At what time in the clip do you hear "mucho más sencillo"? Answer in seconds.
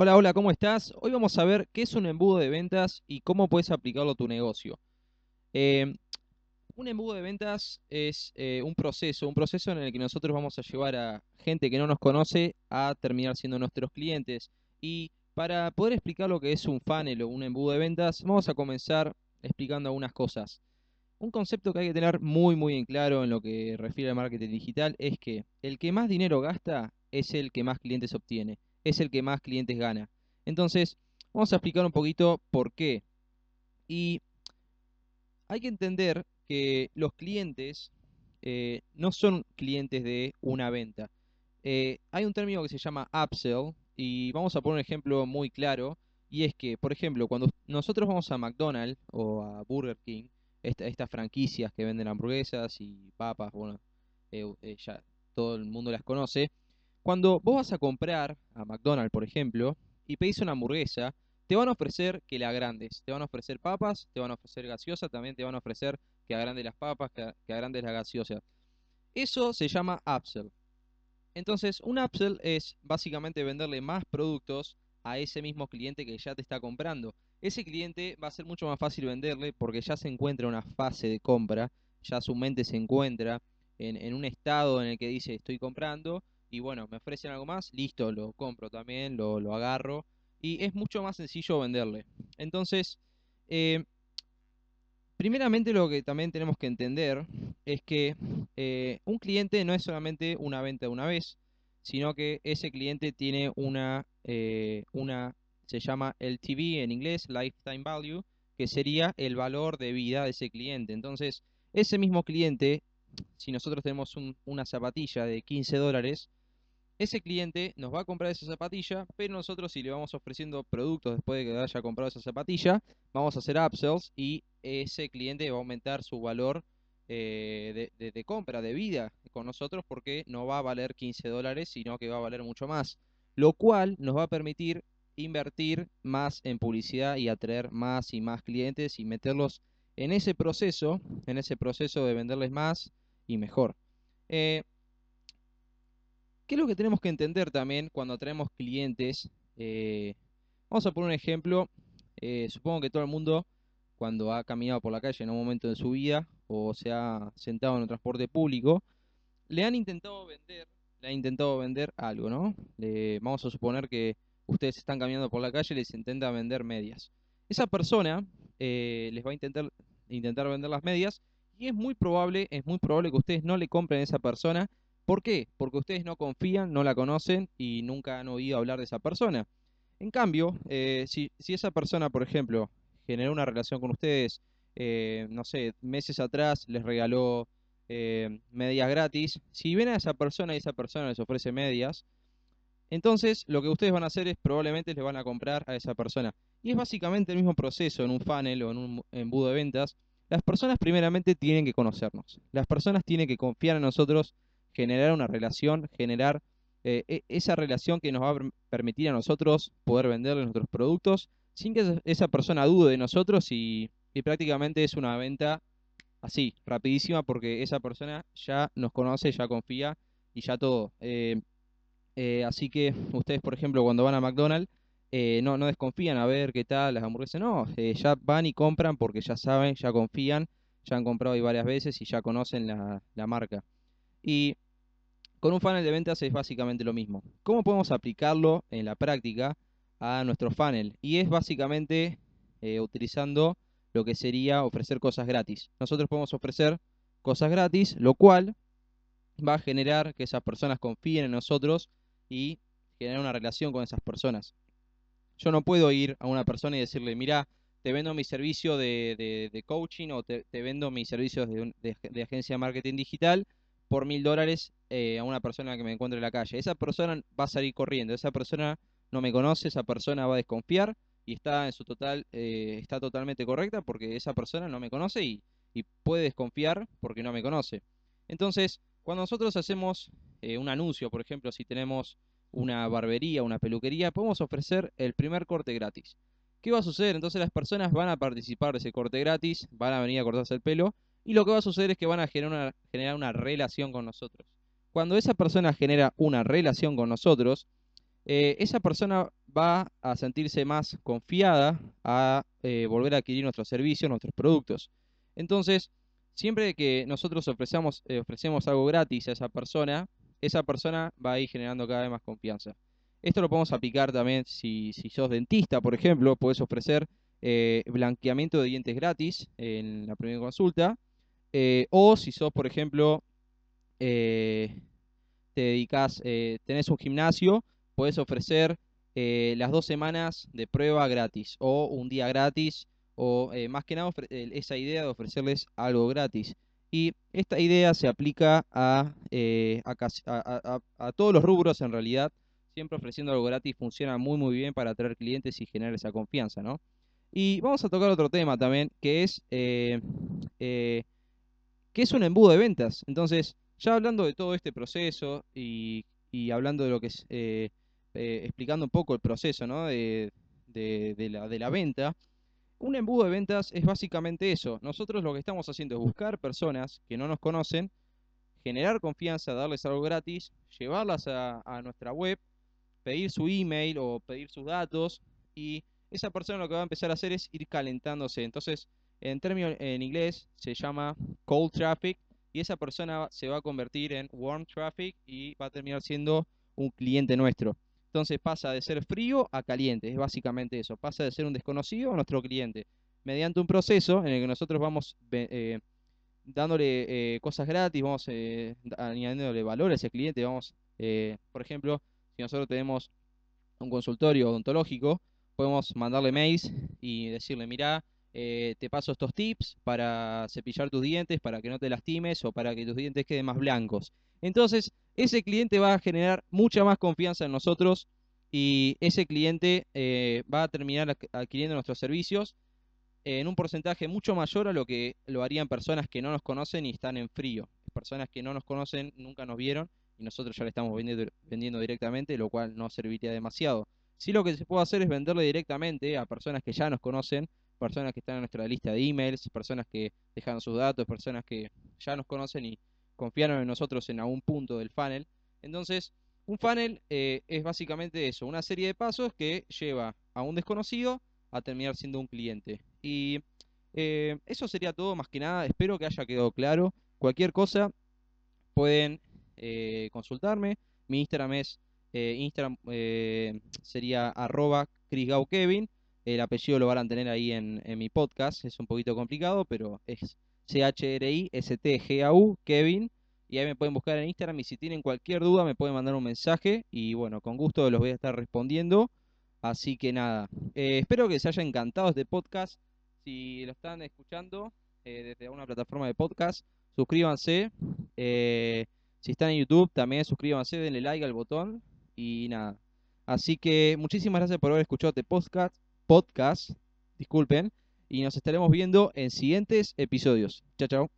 90.74-91.60